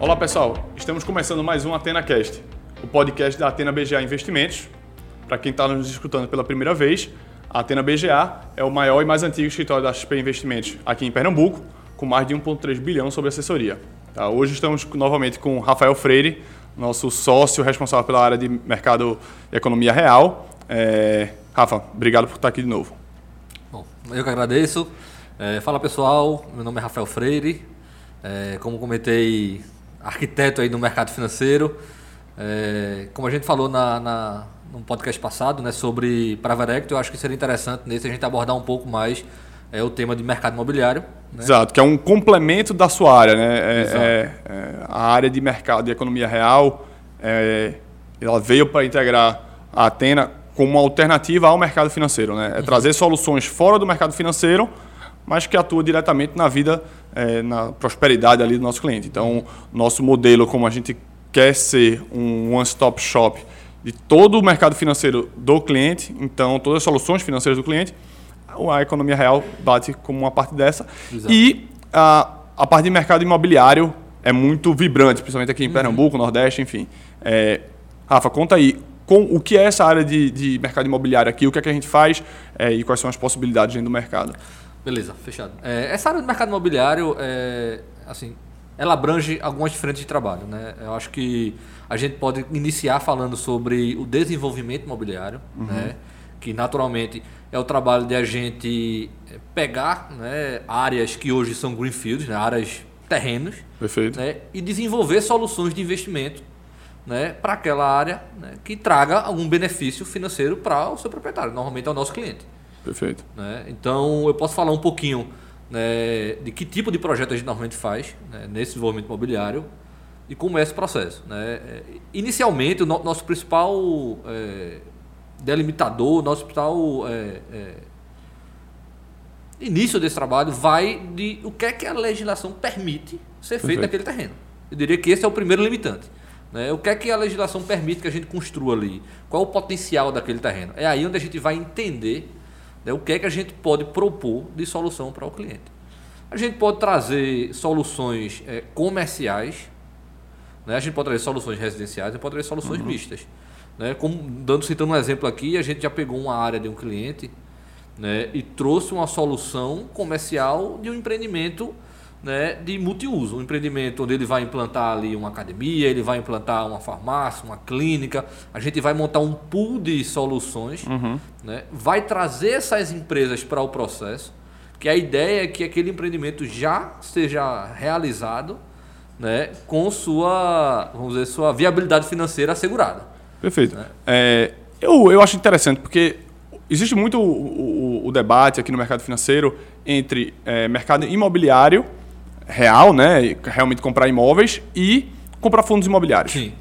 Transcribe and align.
Olá 0.00 0.16
pessoal, 0.16 0.56
estamos 0.74 1.04
começando 1.04 1.44
mais 1.44 1.66
um 1.66 1.74
AtenaCast, 1.74 2.42
o 2.82 2.86
podcast 2.86 3.38
da 3.38 3.48
Atena 3.48 3.70
BGA 3.70 4.00
Investimentos. 4.00 4.66
Para 5.28 5.36
quem 5.36 5.50
está 5.50 5.68
nos 5.68 5.90
escutando 5.90 6.26
pela 6.26 6.42
primeira 6.42 6.72
vez, 6.72 7.10
a 7.50 7.60
Atena 7.60 7.82
BGA 7.82 8.40
é 8.56 8.64
o 8.64 8.70
maior 8.70 9.02
e 9.02 9.04
mais 9.04 9.22
antigo 9.22 9.46
escritório 9.46 9.84
da 9.84 9.92
XP 9.92 10.18
Investimentos 10.18 10.78
aqui 10.86 11.04
em 11.04 11.10
Pernambuco, 11.10 11.60
com 11.98 12.06
mais 12.06 12.26
de 12.26 12.34
1,3 12.34 12.80
bilhão 12.80 13.10
sobre 13.10 13.28
assessoria. 13.28 13.78
Tá, 14.14 14.26
hoje 14.30 14.54
estamos 14.54 14.86
novamente 14.86 15.38
com 15.38 15.60
Rafael 15.60 15.94
Freire, 15.94 16.42
nosso 16.74 17.10
sócio 17.10 17.62
responsável 17.62 18.06
pela 18.06 18.24
área 18.24 18.38
de 18.38 18.48
mercado 18.48 19.18
e 19.52 19.56
economia 19.56 19.92
real. 19.92 20.48
É... 20.66 21.34
Rafa, 21.52 21.76
obrigado 21.94 22.26
por 22.26 22.36
estar 22.36 22.48
aqui 22.48 22.62
de 22.62 22.68
novo. 22.68 22.96
Bom, 23.70 23.84
eu 24.10 24.24
que 24.24 24.30
agradeço. 24.30 24.90
É, 25.38 25.60
fala 25.60 25.78
pessoal, 25.78 26.46
meu 26.54 26.64
nome 26.64 26.78
é 26.78 26.80
Rafael 26.80 27.04
Freire. 27.04 27.68
É, 28.24 28.56
como 28.60 28.78
comentei, 28.78 29.62
arquiteto 30.02 30.60
aí 30.60 30.68
no 30.68 30.78
mercado 30.78 31.10
financeiro. 31.10 31.76
É, 32.38 33.08
como 33.12 33.28
a 33.28 33.30
gente 33.30 33.44
falou 33.44 33.68
na, 33.68 34.00
na, 34.00 34.44
no 34.72 34.80
podcast 34.80 35.20
passado 35.20 35.62
né, 35.62 35.72
sobre 35.72 36.36
Praverect, 36.36 36.90
eu 36.90 36.98
acho 36.98 37.10
que 37.10 37.18
seria 37.18 37.34
interessante 37.34 37.82
nesse 37.86 38.06
a 38.06 38.10
gente 38.10 38.24
abordar 38.24 38.56
um 38.56 38.62
pouco 38.62 38.88
mais 38.88 39.24
é, 39.72 39.82
o 39.82 39.90
tema 39.90 40.16
de 40.16 40.22
mercado 40.22 40.54
imobiliário. 40.54 41.02
Né? 41.32 41.42
Exato, 41.42 41.72
que 41.72 41.80
é 41.80 41.82
um 41.82 41.96
complemento 41.96 42.72
da 42.72 42.88
sua 42.88 43.18
área. 43.18 43.34
Né? 43.34 43.58
É, 43.58 43.86
é, 43.94 44.30
é 44.48 44.74
a 44.88 45.02
área 45.12 45.28
de 45.28 45.40
mercado 45.40 45.84
de 45.84 45.90
economia 45.90 46.26
real 46.26 46.86
é, 47.22 47.74
ela 48.20 48.40
veio 48.40 48.66
para 48.66 48.84
integrar 48.84 49.42
a 49.72 49.86
Atena 49.86 50.30
como 50.54 50.72
uma 50.72 50.80
alternativa 50.80 51.48
ao 51.48 51.58
mercado 51.58 51.90
financeiro. 51.90 52.34
Né? 52.34 52.52
É 52.54 52.58
uhum. 52.58 52.64
trazer 52.64 52.92
soluções 52.92 53.46
fora 53.46 53.78
do 53.78 53.86
mercado 53.86 54.12
financeiro, 54.12 54.68
mas 55.30 55.46
que 55.46 55.56
atua 55.56 55.84
diretamente 55.84 56.32
na 56.34 56.48
vida, 56.48 56.82
é, 57.14 57.40
na 57.40 57.70
prosperidade 57.70 58.42
ali 58.42 58.58
do 58.58 58.64
nosso 58.64 58.80
cliente. 58.80 59.06
Então, 59.06 59.44
nosso 59.72 60.02
modelo, 60.02 60.44
como 60.44 60.66
a 60.66 60.70
gente 60.70 60.96
quer 61.30 61.54
ser 61.54 62.02
um 62.12 62.52
one-stop 62.52 63.00
shop 63.00 63.40
de 63.84 63.92
todo 63.92 64.40
o 64.40 64.42
mercado 64.42 64.74
financeiro 64.74 65.30
do 65.36 65.60
cliente, 65.60 66.12
então 66.18 66.58
todas 66.58 66.78
as 66.78 66.82
soluções 66.82 67.22
financeiras 67.22 67.56
do 67.56 67.62
cliente, 67.62 67.94
a 68.72 68.82
economia 68.82 69.14
real 69.14 69.44
bate 69.60 69.92
como 69.92 70.18
uma 70.18 70.32
parte 70.32 70.52
dessa. 70.52 70.84
Exato. 71.12 71.32
E 71.32 71.68
a, 71.92 72.38
a 72.56 72.66
parte 72.66 72.86
de 72.86 72.90
mercado 72.90 73.22
imobiliário 73.22 73.94
é 74.24 74.32
muito 74.32 74.74
vibrante, 74.74 75.22
principalmente 75.22 75.52
aqui 75.52 75.62
em 75.62 75.68
uhum. 75.68 75.72
Pernambuco, 75.72 76.18
Nordeste, 76.18 76.60
enfim. 76.60 76.88
É, 77.22 77.60
Rafa, 78.08 78.28
conta 78.30 78.56
aí 78.56 78.76
com 79.06 79.22
o 79.22 79.40
que 79.40 79.56
é 79.56 79.62
essa 79.62 79.84
área 79.84 80.04
de, 80.04 80.28
de 80.28 80.58
mercado 80.58 80.86
imobiliário 80.86 81.30
aqui, 81.30 81.46
o 81.46 81.52
que 81.52 81.58
é 81.60 81.62
que 81.62 81.68
a 81.68 81.72
gente 81.72 81.86
faz 81.86 82.20
é, 82.58 82.72
e 82.72 82.82
quais 82.82 82.98
são 82.98 83.08
as 83.08 83.16
possibilidades 83.16 83.76
dentro 83.76 83.88
do 83.88 83.92
mercado. 83.92 84.34
Beleza, 84.84 85.14
fechado. 85.14 85.52
É, 85.62 85.92
essa 85.92 86.08
área 86.08 86.20
do 86.20 86.26
mercado 86.26 86.48
imobiliário, 86.48 87.16
é, 87.18 87.80
assim, 88.06 88.34
ela 88.78 88.94
abrange 88.94 89.38
algumas 89.42 89.74
frentes 89.74 90.00
de 90.00 90.06
trabalho. 90.06 90.46
Né? 90.46 90.74
Eu 90.80 90.94
acho 90.94 91.10
que 91.10 91.54
a 91.88 91.96
gente 91.96 92.16
pode 92.16 92.46
iniciar 92.50 93.00
falando 93.00 93.36
sobre 93.36 93.96
o 93.96 94.06
desenvolvimento 94.06 94.84
imobiliário, 94.84 95.40
uhum. 95.56 95.66
né? 95.66 95.96
que 96.40 96.54
naturalmente 96.54 97.22
é 97.52 97.58
o 97.58 97.64
trabalho 97.64 98.06
de 98.06 98.14
a 98.14 98.24
gente 98.24 99.10
pegar 99.54 100.10
né, 100.12 100.62
áreas 100.66 101.16
que 101.16 101.30
hoje 101.30 101.54
são 101.54 101.74
greenfields, 101.74 102.26
né, 102.26 102.34
áreas 102.34 102.84
terrenos, 103.08 103.56
Perfeito. 103.78 104.18
Né, 104.18 104.38
e 104.54 104.60
desenvolver 104.60 105.20
soluções 105.20 105.74
de 105.74 105.82
investimento 105.82 106.42
né, 107.06 107.32
para 107.32 107.54
aquela 107.54 107.86
área 107.86 108.22
né, 108.38 108.54
que 108.64 108.76
traga 108.76 109.20
algum 109.20 109.48
benefício 109.48 110.06
financeiro 110.06 110.56
para 110.56 110.88
o 110.90 110.96
seu 110.96 111.10
proprietário, 111.10 111.52
normalmente 111.52 111.88
é 111.88 111.90
o 111.90 111.94
nosso 111.94 112.12
cliente. 112.12 112.46
Perfeito. 112.84 113.24
Né? 113.36 113.66
Então 113.68 114.26
eu 114.26 114.34
posso 114.34 114.54
falar 114.54 114.72
um 114.72 114.78
pouquinho 114.78 115.28
né, 115.70 116.34
de 116.42 116.50
que 116.50 116.64
tipo 116.64 116.90
de 116.90 116.98
projeto 116.98 117.32
a 117.32 117.36
gente 117.36 117.46
normalmente 117.46 117.76
faz 117.76 118.16
né, 118.30 118.46
nesse 118.50 118.72
desenvolvimento 118.72 119.06
imobiliário 119.06 119.64
e 120.28 120.34
como 120.34 120.58
é 120.58 120.62
esse 120.62 120.74
processo. 120.74 121.24
Né? 121.26 121.82
Inicialmente, 122.12 122.82
o 122.82 122.86
no, 122.86 123.02
nosso 123.02 123.24
principal 123.24 124.18
é, 124.26 124.78
delimitador, 125.42 126.22
nosso 126.22 126.44
principal 126.44 127.08
é, 127.08 127.40
é, 127.52 127.74
início 129.60 129.98
desse 130.00 130.14
trabalho 130.14 130.52
vai 130.52 131.00
de 131.14 131.40
o 131.44 131.50
que 131.50 131.66
é 131.66 131.72
que 131.72 131.86
a 131.86 131.92
legislação 131.92 132.52
permite 132.52 133.20
ser 133.40 133.58
feito 133.58 133.80
naquele 133.80 134.04
terreno. 134.04 134.34
Eu 134.70 134.76
diria 134.76 134.96
que 134.96 135.10
esse 135.10 135.24
é 135.24 135.28
o 135.28 135.32
primeiro 135.32 135.62
limitante. 135.62 136.08
Né? 136.52 136.72
O 136.72 136.78
que 136.78 136.88
é 136.88 136.94
que 136.94 137.10
a 137.10 137.16
legislação 137.16 137.62
permite 137.62 138.00
que 138.00 138.08
a 138.08 138.10
gente 138.10 138.26
construa 138.26 138.74
ali? 138.74 139.02
Qual 139.28 139.42
é 139.42 139.46
o 139.46 139.48
potencial 139.48 140.10
daquele 140.12 140.38
terreno? 140.38 140.72
É 140.76 140.86
aí 140.86 141.04
onde 141.06 141.16
a 141.16 141.20
gente 141.20 141.38
vai 141.38 141.54
entender 141.54 142.28
né, 142.84 142.92
o 142.92 142.98
que 142.98 143.12
é 143.12 143.18
que 143.18 143.26
a 143.26 143.30
gente 143.30 143.52
pode 143.52 143.84
propor 143.84 144.44
de 144.54 144.64
solução 144.66 145.12
para 145.12 145.26
o 145.26 145.30
cliente. 145.30 145.80
A 146.30 146.36
gente 146.36 146.56
pode 146.56 146.78
trazer 146.78 147.52
soluções 147.54 148.42
é, 148.46 148.62
comerciais, 148.74 149.68
né? 150.64 150.76
a 150.76 150.80
gente 150.80 150.94
pode 150.94 151.06
trazer 151.06 151.24
soluções 151.24 151.58
residenciais, 151.58 152.10
a 152.10 152.12
gente 152.12 152.22
pode 152.22 152.34
trazer 152.34 152.48
soluções 152.48 152.80
uhum. 152.80 152.86
mistas. 152.86 153.26
Né? 153.76 153.94
Como, 153.94 154.14
dando, 154.22 154.64
citando 154.64 154.92
um 154.92 154.96
exemplo 154.96 155.28
aqui, 155.28 155.56
a 155.56 155.62
gente 155.62 155.82
já 155.82 155.90
pegou 155.90 156.18
uma 156.18 156.36
área 156.36 156.60
de 156.60 156.68
um 156.68 156.74
cliente 156.74 157.30
né, 157.98 158.30
e 158.32 158.42
trouxe 158.42 158.92
uma 158.92 159.06
solução 159.06 159.88
comercial 159.92 160.78
de 160.80 160.88
um 160.88 160.94
empreendimento 160.94 161.74
né, 162.22 162.54
de 162.54 162.78
multiuso. 162.78 163.36
Um 163.36 163.42
empreendimento 163.42 164.02
onde 164.02 164.14
ele 164.14 164.24
vai 164.24 164.42
implantar 164.42 164.96
ali 164.96 165.16
uma 165.16 165.28
academia, 165.28 165.88
ele 165.88 166.02
vai 166.02 166.18
implantar 166.18 166.66
uma 166.66 166.80
farmácia, 166.80 167.44
uma 167.44 167.56
clínica. 167.56 168.24
A 168.52 168.60
gente 168.60 168.80
vai 168.80 168.92
montar 168.92 169.20
um 169.20 169.32
pool 169.32 169.80
de 169.80 170.02
soluções, 170.04 170.84
uhum. 170.86 171.18
né, 171.42 171.64
vai 171.72 172.02
trazer 172.02 172.50
essas 172.50 172.92
empresas 172.92 173.42
para 173.42 173.60
o 173.60 173.68
processo, 173.68 174.32
que 174.78 174.88
a 174.88 174.96
ideia 174.96 175.44
é 175.44 175.46
que 175.46 175.64
aquele 175.64 175.90
empreendimento 175.90 176.44
já 176.44 176.94
seja 177.00 177.66
realizado 177.74 178.58
né, 179.18 179.50
com 179.66 179.90
sua, 179.90 180.90
vamos 180.94 181.12
dizer, 181.12 181.26
sua 181.26 181.52
viabilidade 181.52 182.06
financeira 182.06 182.52
assegurada. 182.52 183.02
Perfeito. 183.40 183.76
Né? 183.76 183.86
É, 184.06 184.54
eu, 184.80 185.12
eu 185.12 185.20
acho 185.20 185.36
interessante, 185.36 185.80
porque 185.80 186.16
existe 186.70 186.94
muito 186.94 187.20
o, 187.20 188.02
o, 188.02 188.06
o 188.06 188.12
debate 188.12 188.60
aqui 188.60 188.72
no 188.72 188.78
mercado 188.78 189.00
financeiro 189.00 189.58
entre 189.84 190.32
é, 190.44 190.68
mercado 190.68 191.04
imobiliário 191.04 191.84
real, 192.50 192.92
né? 192.92 193.36
Realmente 193.42 193.80
comprar 193.80 194.08
imóveis 194.08 194.60
e 194.74 195.08
comprar 195.40 195.62
fundos 195.62 195.86
imobiliários. 195.86 196.32
Sim. 196.32 196.52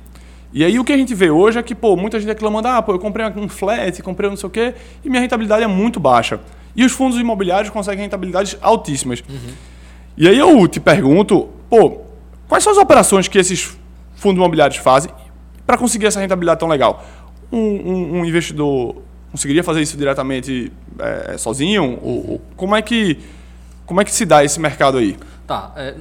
E 0.51 0.63
aí 0.63 0.79
o 0.79 0.83
que 0.83 0.91
a 0.91 0.97
gente 0.97 1.13
vê 1.13 1.29
hoje 1.29 1.59
é 1.59 1.63
que, 1.63 1.75
pô, 1.75 1.95
muita 1.95 2.19
gente 2.19 2.29
reclamando, 2.29 2.67
ah, 2.67 2.81
pô, 2.81 2.93
eu 2.93 2.99
comprei 2.99 3.25
um 3.35 3.47
flat, 3.47 4.01
comprei 4.01 4.29
não 4.29 4.37
sei 4.37 4.47
o 4.47 4.49
quê, 4.49 4.73
e 5.03 5.09
minha 5.09 5.21
rentabilidade 5.21 5.63
é 5.63 5.67
muito 5.67 5.99
baixa. 5.99 6.39
E 6.75 6.83
os 6.83 6.91
fundos 6.91 7.19
imobiliários 7.19 7.69
conseguem 7.69 8.01
rentabilidades 8.03 8.57
altíssimas. 8.61 9.23
Uhum. 9.29 9.53
E 10.17 10.27
aí 10.27 10.37
eu 10.37 10.67
te 10.67 10.79
pergunto, 10.79 11.49
pô, 11.69 12.01
quais 12.47 12.63
são 12.63 12.71
as 12.73 12.79
operações 12.79 13.27
que 13.27 13.37
esses 13.37 13.77
fundos 14.15 14.37
imobiliários 14.37 14.77
fazem 14.77 15.11
para 15.65 15.77
conseguir 15.77 16.07
essa 16.07 16.19
rentabilidade 16.19 16.59
tão 16.59 16.67
legal? 16.67 17.05
Um, 17.51 17.57
um, 17.57 18.19
um 18.19 18.25
investidor 18.25 18.95
conseguiria 19.31 19.63
fazer 19.63 19.81
isso 19.81 19.95
diretamente 19.97 20.71
é, 20.97 21.37
sozinho? 21.37 21.83
Uhum. 21.83 21.99
Ou, 22.01 22.41
como, 22.55 22.75
é 22.75 22.81
que, 22.81 23.19
como 23.85 24.01
é 24.01 24.05
que 24.05 24.11
se 24.11 24.25
dá 24.25 24.43
esse 24.43 24.59
mercado 24.59 24.97
aí? 24.97 25.15
Tá. 25.49 25.73
É, 25.75 25.95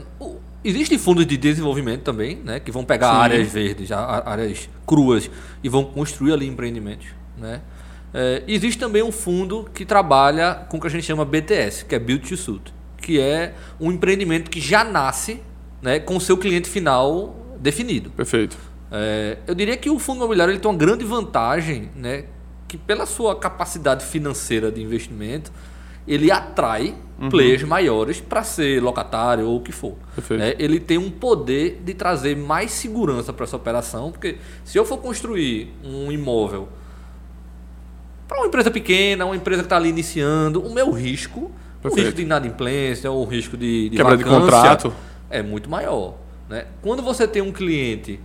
Existem 0.62 0.98
fundos 0.98 1.24
de 1.24 1.38
desenvolvimento 1.38 2.02
também, 2.02 2.36
né? 2.44 2.60
Que 2.60 2.70
vão 2.70 2.84
pegar 2.84 3.12
Sim. 3.12 3.20
áreas 3.20 3.48
verdes, 3.48 3.90
áreas 3.90 4.68
cruas 4.86 5.30
e 5.64 5.68
vão 5.68 5.84
construir 5.84 6.34
ali 6.34 6.46
empreendimentos, 6.46 7.06
né? 7.38 7.62
É, 8.12 8.42
existe 8.46 8.78
também 8.78 9.02
um 9.02 9.10
fundo 9.10 9.68
que 9.72 9.86
trabalha 9.86 10.66
com 10.68 10.76
o 10.76 10.80
que 10.80 10.86
a 10.86 10.90
gente 10.90 11.04
chama 11.04 11.24
BTS, 11.24 11.86
que 11.86 11.94
é 11.94 11.98
Build 11.98 12.28
to 12.28 12.36
Suit, 12.36 12.74
que 13.00 13.18
é 13.18 13.54
um 13.80 13.90
empreendimento 13.90 14.50
que 14.50 14.60
já 14.60 14.84
nasce 14.84 15.40
né, 15.80 15.98
com 16.00 16.16
o 16.16 16.20
seu 16.20 16.36
cliente 16.36 16.68
final 16.68 17.34
definido. 17.58 18.10
Perfeito. 18.10 18.58
É, 18.90 19.38
eu 19.46 19.54
diria 19.54 19.76
que 19.76 19.88
o 19.88 19.98
fundo 19.98 20.18
imobiliário 20.18 20.52
ele 20.52 20.60
tem 20.60 20.70
uma 20.70 20.76
grande 20.76 21.04
vantagem, 21.04 21.90
né, 21.94 22.24
que 22.66 22.76
pela 22.76 23.06
sua 23.06 23.36
capacidade 23.36 24.04
financeira 24.04 24.70
de 24.72 24.82
investimento, 24.82 25.52
ele 26.08 26.30
atrai 26.30 26.94
uhum. 27.20 27.28
players 27.28 27.62
maiores 27.62 28.20
para 28.20 28.42
ser 28.42 28.82
locatário 28.82 29.46
ou 29.46 29.56
o 29.56 29.60
que 29.60 29.72
for. 29.72 29.94
É, 30.40 30.56
ele 30.58 30.80
tem 30.80 30.96
um 30.96 31.10
poder 31.10 31.80
de 31.84 31.94
trazer 31.94 32.36
mais 32.36 32.70
segurança 32.70 33.32
para 33.32 33.44
essa 33.44 33.56
operação, 33.56 34.10
porque 34.10 34.38
se 34.64 34.78
eu 34.78 34.84
for 34.84 34.98
construir 34.98 35.72
um 35.84 36.10
imóvel 36.10 36.68
para 38.26 38.38
uma 38.38 38.46
empresa 38.46 38.70
pequena, 38.70 39.24
uma 39.24 39.36
empresa 39.36 39.62
que 39.62 39.66
está 39.66 39.76
ali 39.76 39.88
iniciando, 39.88 40.60
o 40.60 40.72
meu 40.72 40.90
risco, 40.90 41.50
Perfeito. 41.82 41.92
o 41.92 41.96
risco 41.96 42.16
de 42.16 42.22
inadimplência, 42.22 43.10
ou 43.10 43.22
o 43.22 43.28
risco 43.28 43.56
de, 43.56 43.88
de 43.88 43.96
quebra 43.96 44.16
de 44.16 44.24
contrato 44.24 44.92
é 45.30 45.42
muito 45.42 45.68
maior. 45.70 46.14
Né? 46.48 46.66
Quando 46.82 47.02
você 47.02 47.26
tem 47.26 47.42
um 47.42 47.52
cliente, 47.52 48.12
né, 48.12 48.18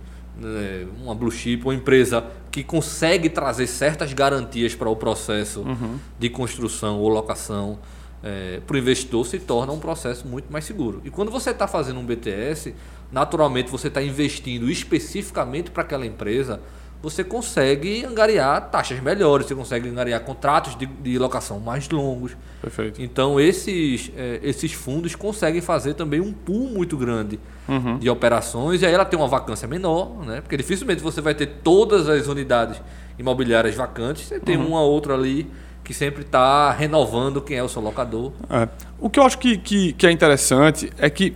uma 1.02 1.14
blue 1.14 1.30
chip, 1.30 1.64
uma 1.64 1.74
empresa 1.74 2.24
que 2.50 2.62
consegue 2.64 3.28
trazer 3.28 3.66
certas 3.66 4.12
garantias 4.12 4.74
para 4.74 4.88
o 4.88 4.96
processo 4.96 5.60
uhum. 5.60 5.98
de 6.18 6.28
construção 6.28 6.98
ou 6.98 7.08
locação, 7.08 7.78
é, 8.22 8.60
para 8.66 8.74
o 8.74 8.78
investidor 8.78 9.26
se 9.26 9.38
torna 9.38 9.72
um 9.72 9.78
processo 9.78 10.26
muito 10.26 10.52
mais 10.52 10.64
seguro. 10.64 11.00
E 11.04 11.10
quando 11.10 11.30
você 11.30 11.50
está 11.50 11.68
fazendo 11.68 12.00
um 12.00 12.06
BTS, 12.06 12.74
naturalmente 13.12 13.70
você 13.70 13.88
está 13.88 14.02
investindo 14.02 14.70
especificamente 14.70 15.70
para 15.70 15.82
aquela 15.82 16.06
empresa 16.06 16.60
você 17.04 17.22
consegue 17.22 18.02
angariar 18.02 18.70
taxas 18.70 18.98
melhores, 18.98 19.46
você 19.46 19.54
consegue 19.54 19.88
angariar 19.90 20.20
contratos 20.22 20.74
de, 20.74 20.86
de 20.86 21.18
locação 21.18 21.60
mais 21.60 21.86
longos. 21.90 22.34
Perfeito. 22.62 23.00
Então, 23.02 23.38
esses, 23.38 24.10
é, 24.16 24.40
esses 24.42 24.72
fundos 24.72 25.14
conseguem 25.14 25.60
fazer 25.60 25.92
também 25.94 26.18
um 26.20 26.32
pool 26.32 26.68
muito 26.70 26.96
grande 26.96 27.38
Uhum. 27.66 27.98
de 27.98 28.10
operações, 28.10 28.82
e 28.82 28.86
aí 28.86 28.92
ela 28.92 29.06
tem 29.06 29.18
uma 29.18 29.26
vacância 29.28 29.66
menor, 29.66 30.22
né? 30.26 30.42
porque 30.42 30.54
dificilmente 30.54 31.02
você 31.02 31.22
vai 31.22 31.34
ter 31.34 31.46
todas 31.62 32.08
as 32.10 32.26
unidades 32.26 32.78
imobiliárias 33.18 33.74
vacantes, 33.74 34.24
você 34.26 34.34
Uhum. 34.34 34.40
tem 34.40 34.56
uma 34.58 34.80
ou 34.82 34.90
outra 34.92 35.14
ali 35.14 35.50
que 35.82 35.94
sempre 35.94 36.22
está 36.22 36.70
renovando 36.72 37.40
quem 37.40 37.56
é 37.56 37.62
o 37.62 37.68
seu 37.68 37.80
locador. 37.80 38.32
É. 38.50 38.68
O 38.98 39.08
que 39.10 39.18
eu 39.18 39.24
acho 39.24 39.38
que, 39.38 39.56
que, 39.56 39.92
que 39.94 40.06
é 40.06 40.10
interessante 40.10 40.90
é 40.98 41.08
que 41.08 41.34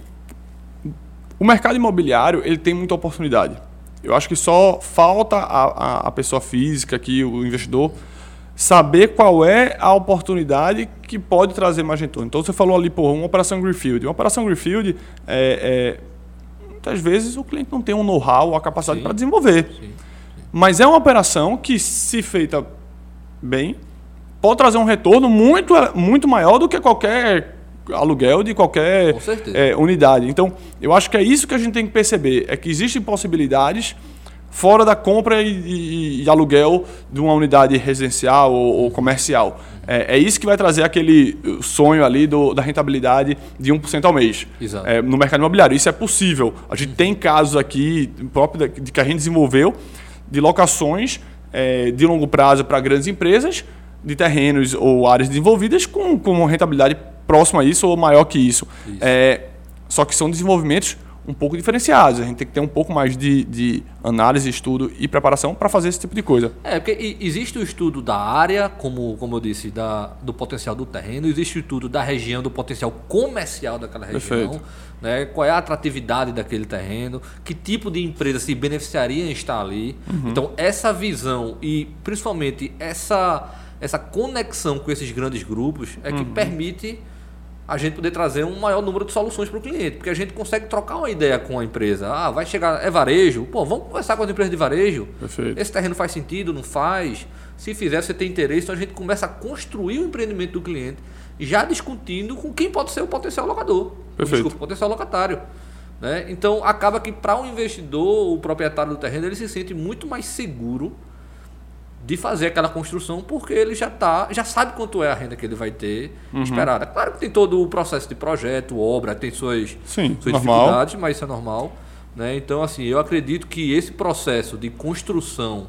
o 1.38 1.44
mercado 1.44 1.76
imobiliário 1.76 2.42
ele 2.44 2.58
tem 2.58 2.74
muita 2.74 2.94
oportunidade. 2.94 3.56
Eu 4.02 4.14
acho 4.14 4.28
que 4.28 4.36
só 4.36 4.78
falta 4.80 5.36
a, 5.36 5.64
a, 5.64 5.98
a 6.08 6.10
pessoa 6.10 6.40
física 6.40 6.96
aqui, 6.96 7.24
o 7.24 7.44
investidor, 7.44 7.92
saber 8.54 9.14
qual 9.14 9.44
é 9.44 9.76
a 9.78 9.92
oportunidade 9.94 10.88
que 11.02 11.18
pode 11.18 11.54
trazer 11.54 11.82
mais 11.82 12.00
retorno. 12.00 12.26
Então 12.26 12.42
você 12.42 12.52
falou 12.52 12.76
ali, 12.76 12.90
pô, 12.90 13.12
uma 13.12 13.26
operação 13.26 13.60
Greenfield. 13.60 14.06
Uma 14.06 14.12
operação 14.12 14.44
Greenfield, 14.44 14.96
é, 15.26 15.98
é, 16.62 16.68
muitas 16.68 17.00
vezes 17.00 17.36
o 17.36 17.44
cliente 17.44 17.70
não 17.70 17.82
tem 17.82 17.94
um 17.94 18.02
know-how 18.02 18.54
a 18.54 18.60
capacidade 18.60 19.00
Sim. 19.00 19.04
para 19.04 19.12
desenvolver. 19.12 19.68
Sim. 19.80 19.90
Mas 20.52 20.80
é 20.80 20.86
uma 20.86 20.96
operação 20.96 21.56
que, 21.56 21.78
se 21.78 22.22
feita 22.22 22.66
bem, 23.42 23.76
pode 24.40 24.56
trazer 24.56 24.78
um 24.78 24.84
retorno 24.84 25.28
muito, 25.28 25.74
muito 25.94 26.26
maior 26.26 26.58
do 26.58 26.68
que 26.68 26.80
qualquer 26.80 27.57
aluguel 27.92 28.42
de 28.42 28.54
qualquer 28.54 29.14
é, 29.54 29.76
unidade. 29.76 30.28
Então, 30.28 30.52
eu 30.80 30.92
acho 30.92 31.10
que 31.10 31.16
é 31.16 31.22
isso 31.22 31.46
que 31.46 31.54
a 31.54 31.58
gente 31.58 31.72
tem 31.72 31.86
que 31.86 31.92
perceber, 31.92 32.44
é 32.48 32.56
que 32.56 32.68
existem 32.70 33.00
possibilidades 33.02 33.94
fora 34.50 34.84
da 34.84 34.96
compra 34.96 35.42
e, 35.42 35.48
e- 35.48 36.22
e 36.24 36.28
aluguel 36.30 36.84
de 37.12 37.20
uma 37.20 37.32
unidade 37.34 37.76
residencial 37.76 38.52
ou, 38.52 38.74
ou 38.84 38.90
comercial. 38.90 39.60
É, 39.86 40.16
é 40.16 40.18
isso 40.18 40.38
que 40.40 40.46
vai 40.46 40.56
trazer 40.56 40.82
aquele 40.82 41.38
sonho 41.62 42.04
ali 42.04 42.26
do- 42.26 42.52
da 42.54 42.62
rentabilidade 42.62 43.36
de 43.60 43.72
1% 43.72 44.04
ao 44.04 44.12
mês 44.12 44.46
é, 44.86 45.00
no 45.02 45.16
mercado 45.16 45.40
imobiliário. 45.40 45.76
Isso 45.76 45.88
é 45.88 45.92
possível. 45.92 46.54
A 46.68 46.74
gente 46.76 46.92
tem 46.94 47.14
casos 47.14 47.56
aqui 47.56 48.10
próprio 48.32 48.60
da- 48.68 48.80
de 48.80 48.90
que 48.90 49.00
a 49.00 49.04
gente 49.04 49.16
desenvolveu 49.16 49.74
de 50.30 50.40
locações 50.40 51.20
é, 51.52 51.90
de 51.90 52.06
longo 52.06 52.26
prazo 52.26 52.62
para 52.64 52.78
grandes 52.80 53.06
empresas 53.06 53.64
de 54.02 54.16
terrenos 54.16 54.74
ou 54.74 55.06
áreas 55.06 55.28
desenvolvidas 55.28 55.86
com, 55.86 56.18
com 56.18 56.32
uma 56.32 56.48
rentabilidade 56.48 56.96
próxima 57.26 57.62
a 57.62 57.64
isso 57.64 57.86
ou 57.86 57.96
maior 57.96 58.24
que 58.24 58.38
isso. 58.38 58.66
Isso. 58.86 58.98
É, 59.00 59.48
só 59.88 60.04
que 60.04 60.14
são 60.14 60.30
desenvolvimentos 60.30 60.96
um 61.28 61.34
pouco 61.34 61.58
diferenciados. 61.58 62.20
A 62.20 62.24
gente 62.24 62.38
tem 62.38 62.46
que 62.46 62.54
ter 62.54 62.60
um 62.60 62.66
pouco 62.66 62.90
mais 62.90 63.14
de, 63.14 63.44
de 63.44 63.82
análise, 64.02 64.48
estudo 64.48 64.90
e 64.98 65.06
preparação 65.06 65.54
para 65.54 65.68
fazer 65.68 65.90
esse 65.90 66.00
tipo 66.00 66.14
de 66.14 66.22
coisa. 66.22 66.52
É, 66.64 66.80
porque 66.80 67.18
existe 67.20 67.58
o 67.58 67.62
estudo 67.62 68.00
da 68.00 68.16
área, 68.16 68.70
como, 68.70 69.14
como 69.18 69.36
eu 69.36 69.40
disse, 69.40 69.70
da, 69.70 70.06
do 70.22 70.32
potencial 70.32 70.74
do 70.74 70.86
terreno, 70.86 71.26
existe 71.26 71.58
o 71.58 71.60
estudo 71.60 71.86
da 71.86 72.02
região, 72.02 72.42
do 72.42 72.50
potencial 72.50 72.90
comercial 73.06 73.78
daquela 73.78 74.06
região, 74.06 74.20
Perfeito. 74.20 74.64
né? 75.02 75.26
qual 75.26 75.46
é 75.46 75.50
a 75.50 75.58
atratividade 75.58 76.32
daquele 76.32 76.64
terreno, 76.64 77.20
que 77.44 77.52
tipo 77.52 77.90
de 77.90 78.02
empresa 78.02 78.38
se 78.38 78.54
beneficiaria 78.54 79.26
em 79.26 79.30
estar 79.30 79.60
ali. 79.60 79.96
Então, 80.24 80.52
essa 80.56 80.94
visão 80.94 81.58
e 81.60 81.88
principalmente 82.02 82.72
essa, 82.78 83.54
essa 83.80 83.98
conexão 83.98 84.78
com 84.78 84.90
esses 84.90 85.10
grandes 85.12 85.42
grupos 85.42 85.98
é 86.02 86.12
que 86.12 86.24
permite 86.24 87.00
a 87.68 87.76
gente 87.76 87.94
poder 87.94 88.10
trazer 88.10 88.44
um 88.44 88.58
maior 88.58 88.80
número 88.80 89.04
de 89.04 89.12
soluções 89.12 89.50
para 89.50 89.58
o 89.58 89.60
cliente, 89.60 89.98
porque 89.98 90.08
a 90.08 90.14
gente 90.14 90.32
consegue 90.32 90.66
trocar 90.68 90.96
uma 90.96 91.10
ideia 91.10 91.38
com 91.38 91.58
a 91.58 91.64
empresa. 91.64 92.08
Ah, 92.08 92.30
vai 92.30 92.46
chegar, 92.46 92.82
é 92.82 92.90
varejo? 92.90 93.44
Pô, 93.44 93.62
vamos 93.66 93.88
conversar 93.88 94.16
com 94.16 94.22
as 94.22 94.30
empresas 94.30 94.50
de 94.50 94.56
varejo. 94.56 95.06
Perfeito. 95.20 95.60
Esse 95.60 95.70
terreno 95.70 95.94
faz 95.94 96.12
sentido, 96.12 96.50
não 96.50 96.62
faz? 96.62 97.26
Se 97.58 97.74
fizer, 97.74 98.00
você 98.00 98.14
tem 98.14 98.26
interesse, 98.26 98.62
então 98.62 98.74
a 98.74 98.78
gente 98.78 98.94
começa 98.94 99.26
a 99.26 99.28
construir 99.28 99.98
o 99.98 100.06
empreendimento 100.06 100.52
do 100.52 100.62
cliente, 100.62 100.96
já 101.38 101.62
discutindo 101.62 102.34
com 102.36 102.54
quem 102.54 102.70
pode 102.70 102.90
ser 102.90 103.02
o 103.02 103.06
potencial 103.06 103.46
locador. 103.46 103.92
Perfeito. 104.16 104.44
Desculpa, 104.44 104.56
o 104.56 104.60
potencial 104.60 104.88
locatário. 104.88 105.38
Né? 106.00 106.24
Então 106.30 106.64
acaba 106.64 106.98
que 106.98 107.12
para 107.12 107.38
o 107.38 107.44
investidor, 107.44 108.32
o 108.32 108.38
proprietário 108.38 108.92
do 108.92 108.98
terreno, 108.98 109.26
ele 109.26 109.36
se 109.36 109.46
sente 109.46 109.74
muito 109.74 110.06
mais 110.06 110.24
seguro 110.24 110.96
de 112.08 112.16
fazer 112.16 112.46
aquela 112.46 112.70
construção 112.70 113.20
porque 113.20 113.52
ele 113.52 113.74
já 113.74 113.90
tá, 113.90 114.28
já 114.30 114.42
sabe 114.42 114.72
quanto 114.72 115.02
é 115.02 115.12
a 115.12 115.14
renda 115.14 115.36
que 115.36 115.44
ele 115.44 115.54
vai 115.54 115.70
ter 115.70 116.16
Uhum. 116.32 116.42
esperada. 116.42 116.86
Claro 116.86 117.12
que 117.12 117.18
tem 117.18 117.28
todo 117.28 117.60
o 117.60 117.68
processo 117.68 118.08
de 118.08 118.14
projeto, 118.14 118.78
obra, 118.80 119.14
tem 119.14 119.30
suas, 119.30 119.76
Sim, 119.84 120.16
suas 120.18 120.34
dificuldades, 120.34 120.94
mas 120.94 121.16
isso 121.16 121.24
é 121.24 121.28
normal. 121.28 121.70
Né? 122.16 122.34
Então, 122.34 122.62
assim, 122.62 122.82
eu 122.84 122.98
acredito 122.98 123.46
que 123.46 123.74
esse 123.74 123.92
processo 123.92 124.56
de 124.56 124.70
construção 124.70 125.66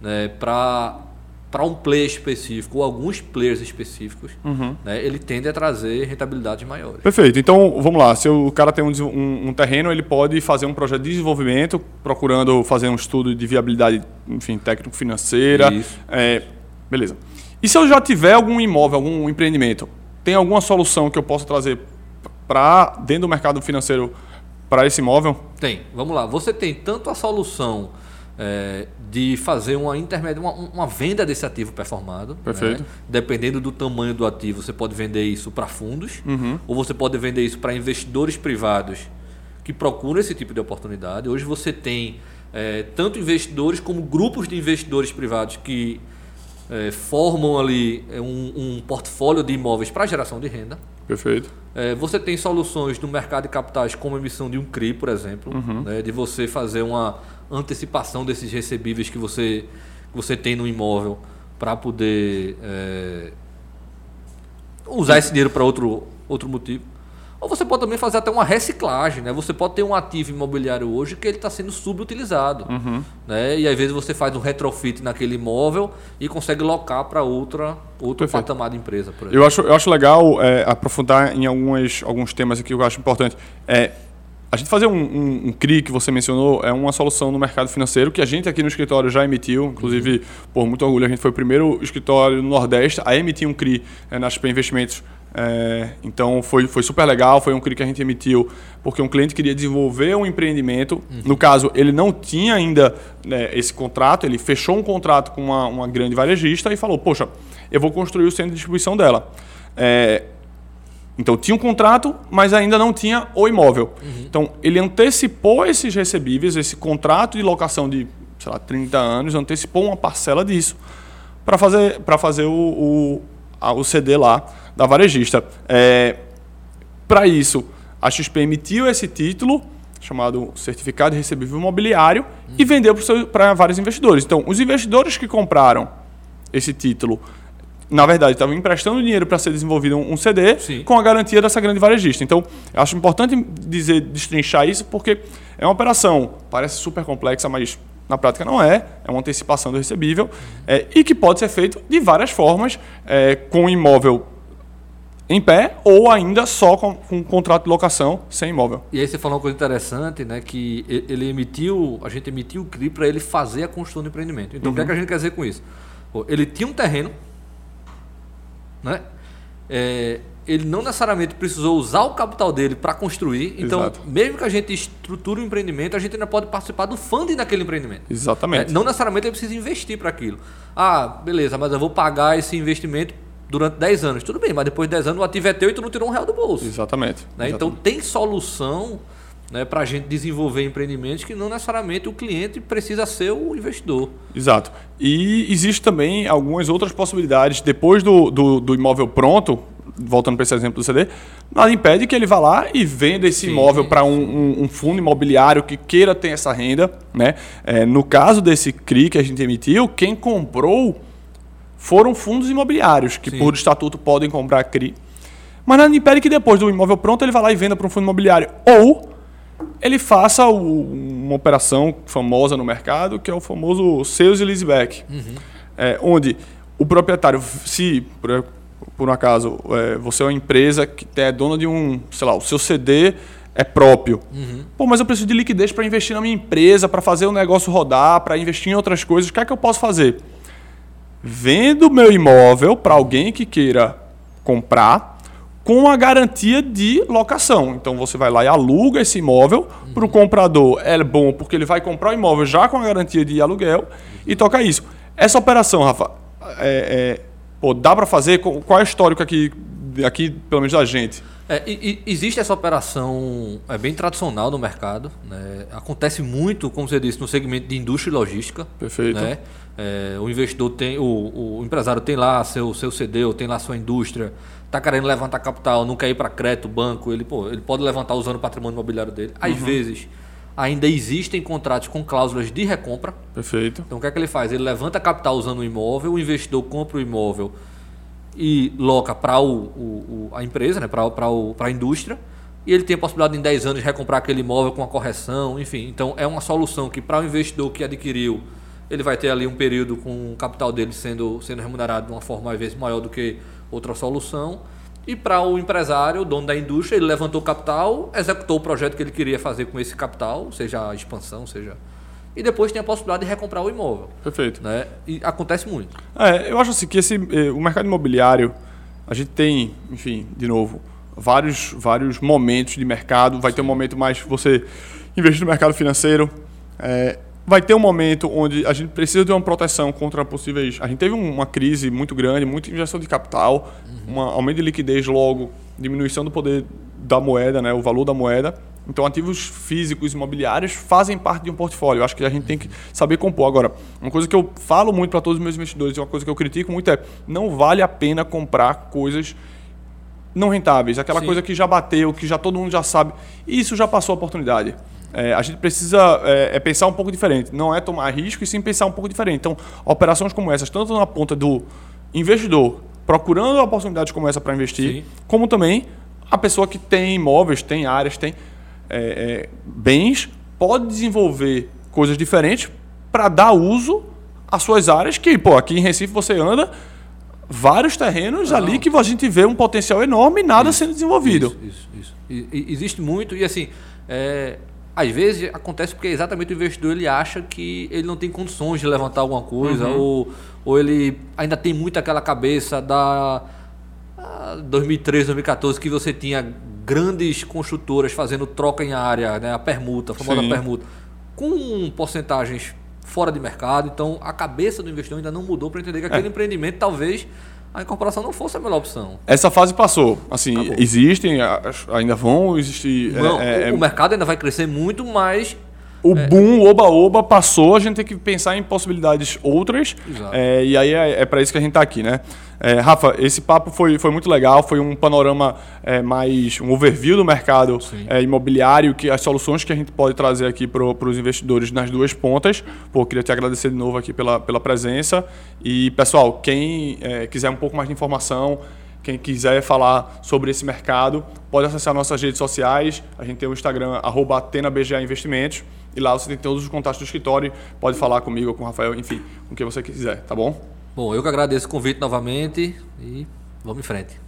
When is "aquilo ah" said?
180.08-181.20